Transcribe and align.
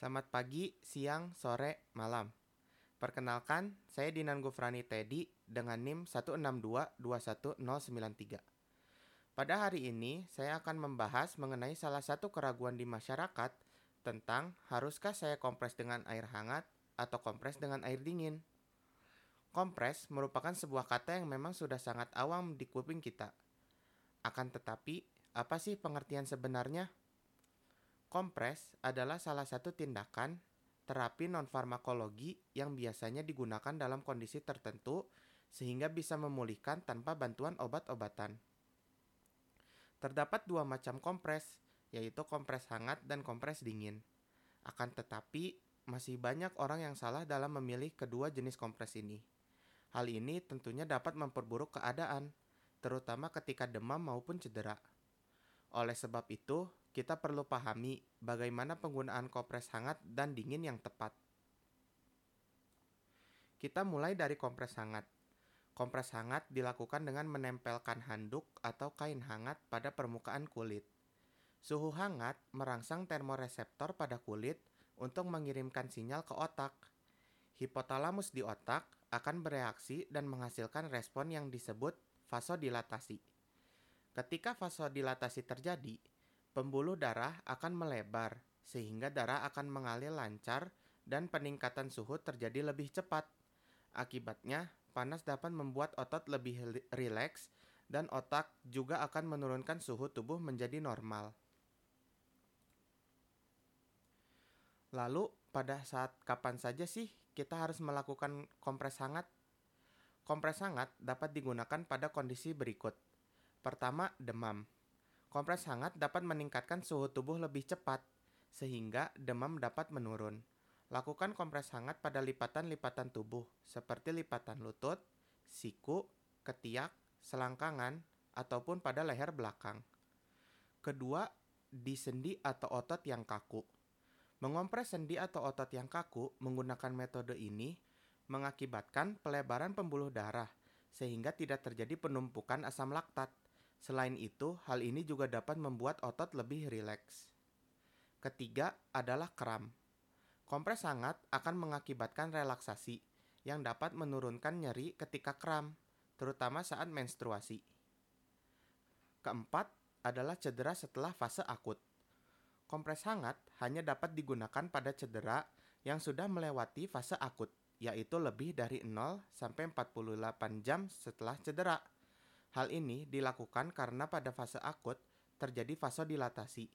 Selamat 0.00 0.32
pagi, 0.32 0.72
siang, 0.80 1.36
sore, 1.36 1.92
malam. 1.92 2.32
Perkenalkan, 2.96 3.76
saya 3.84 4.08
Dinan 4.08 4.40
Gufrani 4.40 4.80
Teddy 4.80 5.28
dengan 5.44 5.76
NIM 5.76 6.08
162-21093. 6.08 8.40
Pada 9.36 9.60
hari 9.60 9.92
ini, 9.92 10.24
saya 10.32 10.56
akan 10.56 10.80
membahas 10.80 11.36
mengenai 11.36 11.76
salah 11.76 12.00
satu 12.00 12.32
keraguan 12.32 12.80
di 12.80 12.88
masyarakat 12.88 13.52
tentang 14.00 14.56
haruskah 14.72 15.12
saya 15.12 15.36
kompres 15.36 15.76
dengan 15.76 16.00
air 16.08 16.24
hangat 16.32 16.64
atau 16.96 17.20
kompres 17.20 17.60
dengan 17.60 17.84
air 17.84 18.00
dingin. 18.00 18.40
Kompres 19.52 20.08
merupakan 20.08 20.56
sebuah 20.56 20.88
kata 20.88 21.20
yang 21.20 21.28
memang 21.28 21.52
sudah 21.52 21.76
sangat 21.76 22.08
awam 22.16 22.56
di 22.56 22.64
kuping 22.64 23.04
kita. 23.04 23.36
Akan 24.24 24.48
tetapi, 24.48 25.04
apa 25.36 25.60
sih 25.60 25.76
pengertian 25.76 26.24
sebenarnya? 26.24 26.88
Kompres 28.10 28.74
adalah 28.82 29.22
salah 29.22 29.46
satu 29.46 29.70
tindakan 29.70 30.34
terapi 30.82 31.30
non-farmakologi 31.30 32.34
yang 32.58 32.74
biasanya 32.74 33.22
digunakan 33.22 33.70
dalam 33.70 34.02
kondisi 34.02 34.42
tertentu 34.42 35.06
sehingga 35.46 35.86
bisa 35.86 36.18
memulihkan 36.18 36.82
tanpa 36.82 37.14
bantuan 37.14 37.54
obat-obatan. 37.62 38.34
Terdapat 40.02 40.42
dua 40.50 40.66
macam 40.66 40.98
kompres, 40.98 41.62
yaitu 41.94 42.26
kompres 42.26 42.66
hangat 42.74 42.98
dan 43.06 43.22
kompres 43.22 43.62
dingin. 43.62 44.02
Akan 44.66 44.90
tetapi, 44.90 45.54
masih 45.86 46.18
banyak 46.18 46.50
orang 46.58 46.90
yang 46.90 46.98
salah 46.98 47.22
dalam 47.22 47.62
memilih 47.62 47.94
kedua 47.94 48.34
jenis 48.34 48.58
kompres 48.58 48.98
ini. 48.98 49.22
Hal 49.94 50.10
ini 50.10 50.42
tentunya 50.42 50.82
dapat 50.82 51.14
memperburuk 51.14 51.78
keadaan, 51.78 52.34
terutama 52.82 53.30
ketika 53.30 53.70
demam 53.70 54.02
maupun 54.02 54.42
cedera. 54.42 54.74
Oleh 55.78 55.94
sebab 55.94 56.26
itu, 56.34 56.66
kita 56.90 57.22
perlu 57.22 57.46
pahami 57.46 58.02
bagaimana 58.18 58.74
penggunaan 58.74 59.30
kompres 59.30 59.70
hangat 59.70 60.02
dan 60.02 60.34
dingin 60.34 60.66
yang 60.66 60.78
tepat. 60.82 61.14
Kita 63.60 63.86
mulai 63.86 64.18
dari 64.18 64.34
kompres 64.34 64.74
hangat. 64.80 65.06
Kompres 65.70 66.10
hangat 66.16 66.48
dilakukan 66.50 67.06
dengan 67.06 67.30
menempelkan 67.30 68.02
handuk 68.10 68.48
atau 68.64 68.90
kain 68.98 69.22
hangat 69.22 69.60
pada 69.70 69.94
permukaan 69.94 70.50
kulit. 70.50 70.82
Suhu 71.60 71.92
hangat 71.94 72.40
merangsang 72.56 73.04
termoreseptor 73.04 73.94
pada 73.94 74.18
kulit 74.18 74.58
untuk 74.98 75.28
mengirimkan 75.28 75.92
sinyal 75.92 76.26
ke 76.26 76.34
otak. 76.34 76.72
Hipotalamus 77.60 78.32
di 78.32 78.40
otak 78.40 78.88
akan 79.12 79.44
bereaksi 79.44 80.08
dan 80.08 80.24
menghasilkan 80.24 80.88
respon 80.88 81.30
yang 81.30 81.52
disebut 81.52 81.94
vasodilatasi. 82.32 83.20
Ketika 84.16 84.56
vasodilatasi 84.56 85.44
terjadi, 85.44 86.00
pembuluh 86.50 86.98
darah 86.98 87.38
akan 87.46 87.72
melebar 87.74 88.38
sehingga 88.62 89.10
darah 89.10 89.42
akan 89.50 89.66
mengalir 89.66 90.14
lancar 90.14 90.70
dan 91.02 91.26
peningkatan 91.26 91.90
suhu 91.90 92.22
terjadi 92.22 92.70
lebih 92.70 92.90
cepat. 92.94 93.26
Akibatnya, 93.94 94.70
panas 94.94 95.26
dapat 95.26 95.50
membuat 95.50 95.94
otot 95.98 96.26
lebih 96.30 96.86
rileks 96.94 97.50
dan 97.90 98.06
otak 98.14 98.54
juga 98.62 99.02
akan 99.02 99.34
menurunkan 99.34 99.82
suhu 99.82 100.06
tubuh 100.10 100.38
menjadi 100.38 100.78
normal. 100.78 101.34
Lalu, 104.94 105.26
pada 105.50 105.82
saat 105.82 106.14
kapan 106.22 106.58
saja 106.58 106.86
sih 106.86 107.10
kita 107.34 107.58
harus 107.58 107.82
melakukan 107.82 108.46
kompres 108.62 109.02
hangat? 109.02 109.26
Kompres 110.22 110.62
hangat 110.62 110.94
dapat 110.98 111.34
digunakan 111.34 111.82
pada 111.86 112.14
kondisi 112.14 112.54
berikut 112.54 112.94
Pertama, 113.60 114.08
demam. 114.16 114.64
Kompres 115.30 115.62
hangat 115.70 115.94
dapat 115.94 116.26
meningkatkan 116.26 116.82
suhu 116.82 117.06
tubuh 117.06 117.38
lebih 117.38 117.62
cepat, 117.62 118.02
sehingga 118.50 119.14
demam 119.14 119.62
dapat 119.62 119.94
menurun. 119.94 120.42
Lakukan 120.90 121.38
kompres 121.38 121.70
hangat 121.70 122.02
pada 122.02 122.18
lipatan-lipatan 122.18 123.14
tubuh, 123.14 123.46
seperti 123.62 124.10
lipatan 124.10 124.58
lutut, 124.58 124.98
siku, 125.46 126.02
ketiak, 126.42 126.90
selangkangan, 127.22 128.02
ataupun 128.34 128.82
pada 128.82 129.06
leher 129.06 129.30
belakang. 129.30 129.78
Kedua, 130.82 131.30
di 131.70 131.94
sendi 131.94 132.34
atau 132.34 132.74
otot 132.74 132.98
yang 133.06 133.22
kaku. 133.22 133.62
Mengompres 134.42 134.98
sendi 134.98 135.14
atau 135.14 135.46
otot 135.46 135.70
yang 135.70 135.86
kaku 135.86 136.42
menggunakan 136.42 136.90
metode 136.90 137.38
ini 137.38 137.78
mengakibatkan 138.26 139.22
pelebaran 139.22 139.78
pembuluh 139.78 140.10
darah, 140.10 140.50
sehingga 140.90 141.30
tidak 141.30 141.62
terjadi 141.62 141.94
penumpukan 141.94 142.66
asam 142.66 142.90
laktat 142.90 143.30
Selain 143.80 144.12
itu, 144.20 144.60
hal 144.68 144.84
ini 144.84 145.08
juga 145.08 145.24
dapat 145.24 145.56
membuat 145.56 146.04
otot 146.04 146.36
lebih 146.36 146.68
rileks. 146.68 147.32
Ketiga 148.20 148.76
adalah 148.92 149.32
kram. 149.32 149.72
Kompres 150.44 150.84
hangat 150.84 151.16
akan 151.32 151.56
mengakibatkan 151.56 152.28
relaksasi 152.28 153.00
yang 153.48 153.64
dapat 153.64 153.96
menurunkan 153.96 154.60
nyeri 154.60 154.92
ketika 154.92 155.40
kram, 155.40 155.72
terutama 156.20 156.60
saat 156.60 156.92
menstruasi. 156.92 157.64
Keempat 159.24 159.72
adalah 160.04 160.36
cedera 160.36 160.76
setelah 160.76 161.16
fase 161.16 161.40
akut. 161.48 161.80
Kompres 162.68 163.08
hangat 163.08 163.40
hanya 163.64 163.80
dapat 163.80 164.12
digunakan 164.12 164.68
pada 164.68 164.92
cedera 164.92 165.40
yang 165.88 165.96
sudah 165.96 166.28
melewati 166.28 166.84
fase 166.84 167.16
akut, 167.16 167.48
yaitu 167.80 168.20
lebih 168.20 168.52
dari 168.52 168.84
0 168.84 169.24
sampai 169.32 169.72
48 169.72 170.60
jam 170.60 170.84
setelah 170.92 171.40
cedera 171.40 171.80
Hal 172.50 172.74
ini 172.74 173.06
dilakukan 173.06 173.70
karena 173.70 174.10
pada 174.10 174.34
fase 174.34 174.58
akut 174.58 174.98
terjadi 175.38 175.78
vasodilatasi 175.78 176.66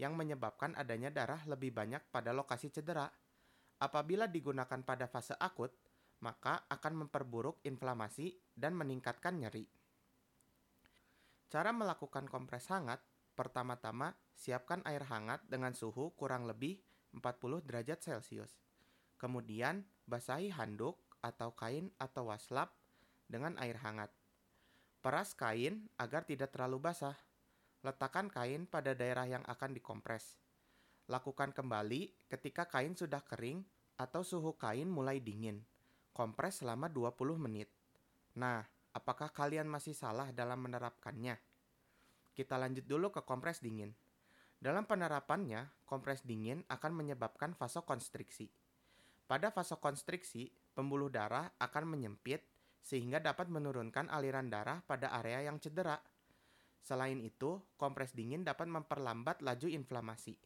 yang 0.00 0.14
menyebabkan 0.14 0.72
adanya 0.78 1.12
darah 1.12 1.42
lebih 1.44 1.74
banyak 1.74 2.00
pada 2.08 2.32
lokasi 2.32 2.72
cedera. 2.72 3.10
Apabila 3.78 4.26
digunakan 4.26 4.80
pada 4.82 5.06
fase 5.06 5.36
akut, 5.38 5.70
maka 6.24 6.66
akan 6.66 7.06
memperburuk 7.06 7.62
inflamasi 7.62 8.34
dan 8.54 8.74
meningkatkan 8.74 9.38
nyeri. 9.38 9.68
Cara 11.48 11.70
melakukan 11.70 12.26
kompres 12.26 12.66
hangat, 12.68 12.98
pertama-tama 13.38 14.18
siapkan 14.34 14.82
air 14.82 15.06
hangat 15.06 15.46
dengan 15.46 15.72
suhu 15.72 16.12
kurang 16.18 16.44
lebih 16.50 16.82
40 17.14 17.64
derajat 17.64 18.02
Celcius. 18.02 18.58
Kemudian, 19.18 19.86
basahi 20.06 20.50
handuk 20.54 20.98
atau 21.22 21.54
kain 21.54 21.90
atau 21.98 22.30
waslap 22.30 22.74
dengan 23.26 23.58
air 23.58 23.78
hangat. 23.82 24.10
Peras 24.98 25.30
kain 25.38 25.86
agar 25.94 26.26
tidak 26.26 26.50
terlalu 26.50 26.82
basah. 26.90 27.14
Letakkan 27.86 28.26
kain 28.26 28.66
pada 28.66 28.98
daerah 28.98 29.30
yang 29.30 29.46
akan 29.46 29.70
dikompres. 29.70 30.42
Lakukan 31.06 31.54
kembali 31.54 32.26
ketika 32.26 32.66
kain 32.66 32.98
sudah 32.98 33.22
kering 33.22 33.62
atau 33.94 34.26
suhu 34.26 34.58
kain 34.58 34.90
mulai 34.90 35.22
dingin. 35.22 35.62
Kompres 36.10 36.66
selama 36.66 36.90
20 36.90 37.14
menit. 37.38 37.70
Nah, 38.42 38.66
apakah 38.90 39.30
kalian 39.30 39.70
masih 39.70 39.94
salah 39.94 40.34
dalam 40.34 40.58
menerapkannya? 40.66 41.38
Kita 42.34 42.58
lanjut 42.58 42.82
dulu 42.82 43.14
ke 43.14 43.22
kompres 43.22 43.62
dingin. 43.62 43.94
Dalam 44.58 44.90
penerapannya, 44.90 45.86
kompres 45.86 46.26
dingin 46.26 46.66
akan 46.66 46.90
menyebabkan 46.90 47.54
vasokonstriksi. 47.54 48.50
Pada 49.30 49.54
vasokonstriksi, 49.54 50.50
pembuluh 50.74 51.06
darah 51.06 51.54
akan 51.62 51.86
menyempit 51.86 52.42
sehingga 52.88 53.20
dapat 53.20 53.52
menurunkan 53.52 54.08
aliran 54.08 54.48
darah 54.48 54.80
pada 54.80 55.12
area 55.20 55.44
yang 55.44 55.60
cedera. 55.60 56.00
Selain 56.80 57.20
itu, 57.20 57.60
kompres 57.76 58.16
dingin 58.16 58.48
dapat 58.48 58.64
memperlambat 58.64 59.44
laju 59.44 59.68
inflamasi, 59.68 60.40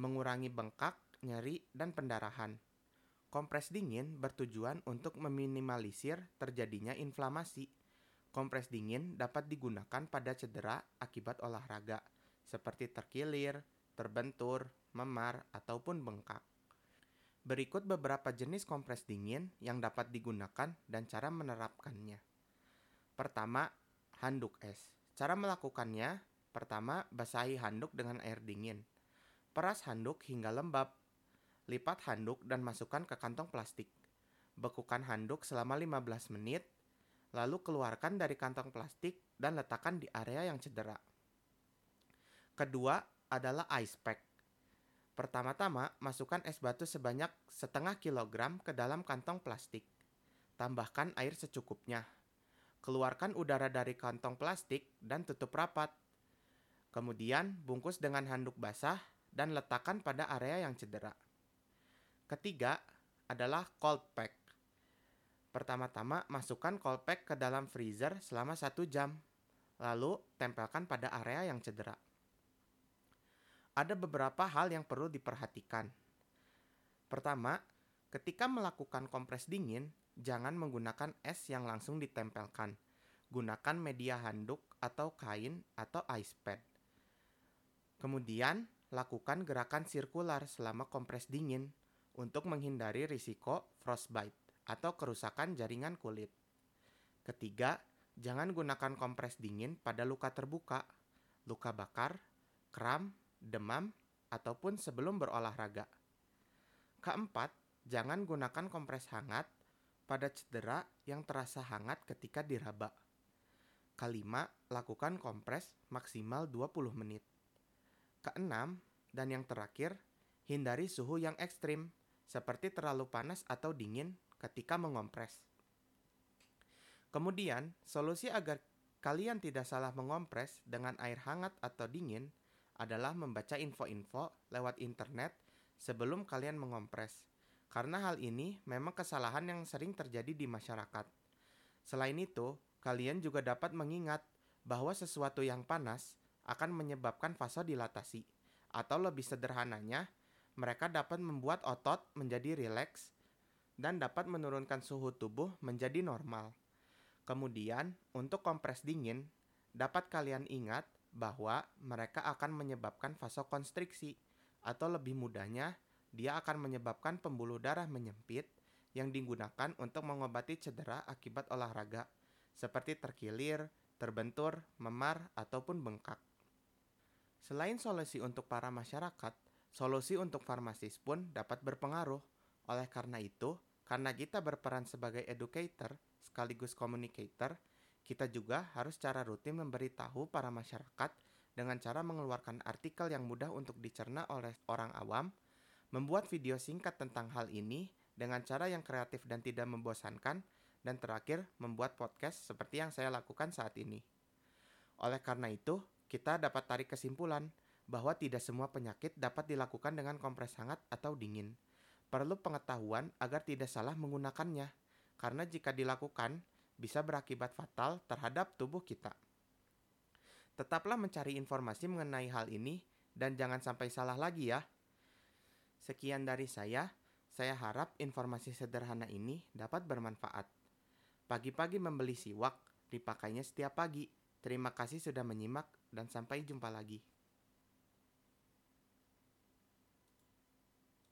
mengurangi 0.00 0.48
bengkak, 0.48 0.96
nyeri, 1.20 1.60
dan 1.76 1.92
pendarahan. 1.92 2.56
Kompres 3.28 3.68
dingin 3.68 4.16
bertujuan 4.16 4.80
untuk 4.88 5.20
meminimalisir 5.20 6.24
terjadinya 6.40 6.96
inflamasi. 6.96 7.68
Kompres 8.32 8.72
dingin 8.72 9.20
dapat 9.20 9.44
digunakan 9.44 10.08
pada 10.08 10.32
cedera 10.32 10.80
akibat 11.04 11.44
olahraga, 11.44 12.00
seperti 12.48 12.88
terkilir, 12.88 13.60
terbentur, 13.92 14.72
memar, 14.96 15.44
ataupun 15.52 16.00
bengkak. 16.00 16.53
Berikut 17.44 17.84
beberapa 17.84 18.32
jenis 18.32 18.64
kompres 18.64 19.04
dingin 19.04 19.52
yang 19.60 19.76
dapat 19.76 20.08
digunakan 20.08 20.72
dan 20.88 21.02
cara 21.04 21.28
menerapkannya. 21.28 22.16
Pertama, 23.12 23.68
handuk 24.24 24.56
es. 24.64 24.88
Cara 25.12 25.36
melakukannya, 25.36 26.24
pertama, 26.56 27.04
basahi 27.12 27.60
handuk 27.60 27.92
dengan 27.92 28.24
air 28.24 28.40
dingin. 28.40 28.80
Peras 29.52 29.84
handuk 29.84 30.24
hingga 30.24 30.56
lembab. 30.56 30.96
Lipat 31.68 32.08
handuk 32.08 32.40
dan 32.48 32.64
masukkan 32.64 33.04
ke 33.04 33.12
kantong 33.20 33.52
plastik. 33.52 33.92
Bekukan 34.56 35.04
handuk 35.04 35.44
selama 35.44 35.76
15 35.76 36.32
menit, 36.32 36.64
lalu 37.36 37.60
keluarkan 37.60 38.16
dari 38.16 38.40
kantong 38.40 38.72
plastik 38.72 39.20
dan 39.36 39.60
letakkan 39.60 40.00
di 40.00 40.08
area 40.16 40.48
yang 40.48 40.56
cedera. 40.56 40.96
Kedua 42.56 42.96
adalah 43.28 43.68
ice 43.78 44.00
pack. 44.00 44.33
Pertama-tama, 45.14 45.94
masukkan 46.02 46.42
es 46.42 46.58
batu 46.58 46.82
sebanyak 46.82 47.30
setengah 47.46 48.02
kilogram 48.02 48.58
ke 48.58 48.74
dalam 48.74 49.06
kantong 49.06 49.38
plastik. 49.38 49.86
Tambahkan 50.58 51.14
air 51.14 51.38
secukupnya. 51.38 52.02
Keluarkan 52.82 53.38
udara 53.38 53.70
dari 53.70 53.94
kantong 53.94 54.34
plastik 54.34 54.98
dan 54.98 55.22
tutup 55.22 55.54
rapat. 55.54 55.94
Kemudian, 56.90 57.54
bungkus 57.62 58.02
dengan 58.02 58.26
handuk 58.26 58.58
basah 58.58 58.98
dan 59.30 59.54
letakkan 59.54 60.02
pada 60.02 60.26
area 60.34 60.66
yang 60.66 60.74
cedera. 60.74 61.14
Ketiga 62.26 62.78
adalah 63.30 63.66
cold 63.78 64.02
pack. 64.18 64.34
Pertama-tama 65.54 66.26
masukkan 66.26 66.74
cold 66.82 67.06
pack 67.06 67.30
ke 67.30 67.34
dalam 67.38 67.70
freezer 67.70 68.18
selama 68.18 68.58
satu 68.58 68.82
jam. 68.82 69.14
Lalu 69.78 70.18
tempelkan 70.34 70.90
pada 70.90 71.10
area 71.14 71.50
yang 71.54 71.62
cedera. 71.62 71.94
Ada 73.74 73.98
beberapa 73.98 74.46
hal 74.46 74.70
yang 74.70 74.86
perlu 74.86 75.10
diperhatikan. 75.10 75.90
Pertama, 77.10 77.58
ketika 78.14 78.46
melakukan 78.46 79.10
kompres 79.10 79.50
dingin, 79.50 79.90
jangan 80.14 80.54
menggunakan 80.54 81.10
es 81.26 81.50
yang 81.50 81.66
langsung 81.66 81.98
ditempelkan. 81.98 82.78
Gunakan 83.34 83.76
media 83.78 84.22
handuk 84.22 84.62
atau 84.78 85.18
kain 85.18 85.66
atau 85.74 86.06
ice 86.14 86.38
pad. 86.46 86.62
Kemudian, 87.98 88.70
lakukan 88.94 89.42
gerakan 89.42 89.90
sirkular 89.90 90.46
selama 90.46 90.86
kompres 90.86 91.26
dingin 91.26 91.74
untuk 92.14 92.46
menghindari 92.46 93.10
risiko 93.10 93.74
frostbite 93.82 94.62
atau 94.70 94.94
kerusakan 94.94 95.58
jaringan 95.58 95.98
kulit. 95.98 96.30
Ketiga, 97.26 97.82
jangan 98.14 98.54
gunakan 98.54 98.94
kompres 98.94 99.34
dingin 99.42 99.74
pada 99.74 100.06
luka 100.06 100.30
terbuka, 100.30 100.86
luka 101.50 101.74
bakar, 101.74 102.22
kram, 102.70 103.10
demam, 103.44 103.92
ataupun 104.32 104.80
sebelum 104.80 105.20
berolahraga. 105.20 105.86
Keempat, 106.98 107.52
jangan 107.84 108.24
gunakan 108.24 108.66
kompres 108.72 109.06
hangat 109.12 109.46
pada 110.08 110.32
cedera 110.32 110.82
yang 111.04 111.22
terasa 111.22 111.60
hangat 111.62 112.02
ketika 112.08 112.40
diraba. 112.40 112.90
Kelima, 113.94 114.48
lakukan 114.72 115.22
kompres 115.22 115.70
maksimal 115.92 116.50
20 116.50 116.90
menit. 116.98 117.22
Keenam, 118.24 118.82
dan 119.14 119.30
yang 119.30 119.46
terakhir, 119.46 119.94
hindari 120.50 120.90
suhu 120.90 121.22
yang 121.22 121.38
ekstrim, 121.38 121.94
seperti 122.26 122.74
terlalu 122.74 123.06
panas 123.06 123.46
atau 123.46 123.70
dingin 123.70 124.18
ketika 124.42 124.74
mengompres. 124.74 125.38
Kemudian, 127.14 127.70
solusi 127.86 128.26
agar 128.26 128.58
kalian 128.98 129.38
tidak 129.38 129.68
salah 129.68 129.94
mengompres 129.94 130.58
dengan 130.66 130.98
air 130.98 131.22
hangat 131.22 131.54
atau 131.62 131.86
dingin 131.86 132.32
adalah 132.78 133.14
membaca 133.14 133.54
info-info 133.54 134.50
lewat 134.50 134.82
internet 134.82 135.34
sebelum 135.78 136.26
kalian 136.26 136.58
mengompres. 136.58 137.26
Karena 137.70 138.10
hal 138.10 138.22
ini 138.22 138.62
memang 138.70 138.94
kesalahan 138.94 139.50
yang 139.50 139.60
sering 139.66 139.94
terjadi 139.94 140.30
di 140.30 140.46
masyarakat. 140.46 141.06
Selain 141.82 142.14
itu, 142.16 142.54
kalian 142.78 143.18
juga 143.18 143.42
dapat 143.42 143.74
mengingat 143.74 144.22
bahwa 144.62 144.94
sesuatu 144.94 145.42
yang 145.42 145.66
panas 145.66 146.16
akan 146.46 146.70
menyebabkan 146.72 147.34
vasodilatasi, 147.34 148.24
atau 148.74 148.98
lebih 148.98 149.22
sederhananya, 149.22 150.10
mereka 150.54 150.86
dapat 150.86 151.18
membuat 151.18 151.62
otot 151.66 152.06
menjadi 152.14 152.58
rileks 152.58 153.14
dan 153.74 153.98
dapat 153.98 154.30
menurunkan 154.30 154.82
suhu 154.82 155.10
tubuh 155.14 155.50
menjadi 155.62 155.98
normal. 156.02 156.54
Kemudian, 157.26 157.96
untuk 158.14 158.44
kompres 158.44 158.86
dingin, 158.86 159.26
dapat 159.74 160.06
kalian 160.12 160.46
ingat 160.46 160.86
bahwa 161.14 161.62
mereka 161.78 162.26
akan 162.26 162.50
menyebabkan 162.50 163.14
vasokonstriksi 163.14 164.18
atau 164.66 164.90
lebih 164.90 165.14
mudahnya 165.14 165.78
dia 166.10 166.38
akan 166.38 166.66
menyebabkan 166.66 167.22
pembuluh 167.22 167.62
darah 167.62 167.86
menyempit 167.86 168.50
yang 168.94 169.10
digunakan 169.10 169.74
untuk 169.78 170.06
mengobati 170.06 170.58
cedera 170.58 171.02
akibat 171.06 171.50
olahraga 171.50 172.06
seperti 172.54 172.94
terkilir, 172.94 173.66
terbentur, 173.98 174.62
memar, 174.78 175.26
ataupun 175.34 175.82
bengkak. 175.82 176.22
Selain 177.42 177.76
solusi 177.82 178.22
untuk 178.22 178.46
para 178.46 178.70
masyarakat, 178.70 179.34
solusi 179.74 180.14
untuk 180.14 180.46
farmasis 180.46 181.02
pun 181.02 181.34
dapat 181.34 181.60
berpengaruh. 181.66 182.22
Oleh 182.70 182.86
karena 182.88 183.18
itu, 183.18 183.58
karena 183.84 184.14
kita 184.14 184.40
berperan 184.40 184.86
sebagai 184.88 185.26
educator 185.26 185.98
sekaligus 186.22 186.72
communicator, 186.72 187.58
kita 188.04 188.28
juga 188.28 188.68
harus 188.76 189.00
secara 189.00 189.24
rutin 189.24 189.56
memberitahu 189.58 190.28
para 190.28 190.52
masyarakat 190.52 191.10
dengan 191.56 191.80
cara 191.80 192.04
mengeluarkan 192.04 192.60
artikel 192.62 193.08
yang 193.08 193.24
mudah 193.24 193.48
untuk 193.48 193.80
dicerna 193.80 194.28
oleh 194.28 194.52
orang 194.68 194.92
awam, 195.00 195.32
membuat 195.90 196.28
video 196.28 196.60
singkat 196.60 197.00
tentang 197.00 197.32
hal 197.32 197.48
ini 197.48 197.88
dengan 198.14 198.44
cara 198.44 198.68
yang 198.70 198.84
kreatif 198.84 199.24
dan 199.26 199.40
tidak 199.40 199.66
membosankan, 199.66 200.44
dan 200.84 201.00
terakhir 201.00 201.48
membuat 201.56 201.96
podcast 201.96 202.44
seperti 202.44 202.84
yang 202.84 202.92
saya 202.92 203.08
lakukan 203.08 203.48
saat 203.50 203.72
ini. 203.80 204.04
Oleh 205.00 205.18
karena 205.24 205.48
itu, 205.48 205.80
kita 206.06 206.36
dapat 206.36 206.62
tarik 206.68 206.88
kesimpulan 206.92 207.48
bahwa 207.88 208.12
tidak 208.12 208.44
semua 208.44 208.68
penyakit 208.68 209.16
dapat 209.16 209.48
dilakukan 209.48 209.96
dengan 209.96 210.20
kompres 210.20 210.52
hangat 210.60 210.78
atau 210.92 211.16
dingin. 211.16 211.56
Perlu 212.12 212.36
pengetahuan 212.38 213.10
agar 213.16 213.42
tidak 213.42 213.66
salah 213.72 213.96
menggunakannya, 213.96 214.68
karena 215.16 215.42
jika 215.48 215.72
dilakukan, 215.72 216.44
bisa 216.74 217.00
berakibat 217.00 217.54
fatal 217.54 218.02
terhadap 218.06 218.58
tubuh 218.58 218.82
kita. 218.82 219.14
Tetaplah 220.54 220.94
mencari 220.94 221.34
informasi 221.34 221.90
mengenai 221.90 222.30
hal 222.30 222.46
ini 222.50 222.78
dan 223.10 223.34
jangan 223.34 223.58
sampai 223.58 223.90
salah 223.90 224.14
lagi 224.14 224.50
ya. 224.50 224.62
Sekian 225.82 226.26
dari 226.26 226.46
saya. 226.46 226.86
Saya 227.34 227.58
harap 227.58 227.98
informasi 227.98 228.54
sederhana 228.54 229.10
ini 229.10 229.42
dapat 229.50 229.82
bermanfaat. 229.82 230.46
Pagi-pagi 231.26 231.82
membeli 231.82 232.14
siwak, 232.14 232.86
dipakainya 232.86 233.42
setiap 233.42 233.74
pagi. 233.74 234.06
Terima 234.38 234.70
kasih 234.70 235.02
sudah 235.02 235.26
menyimak 235.26 235.66
dan 235.90 236.06
sampai 236.06 236.46
jumpa 236.46 236.70
lagi. 236.70 237.02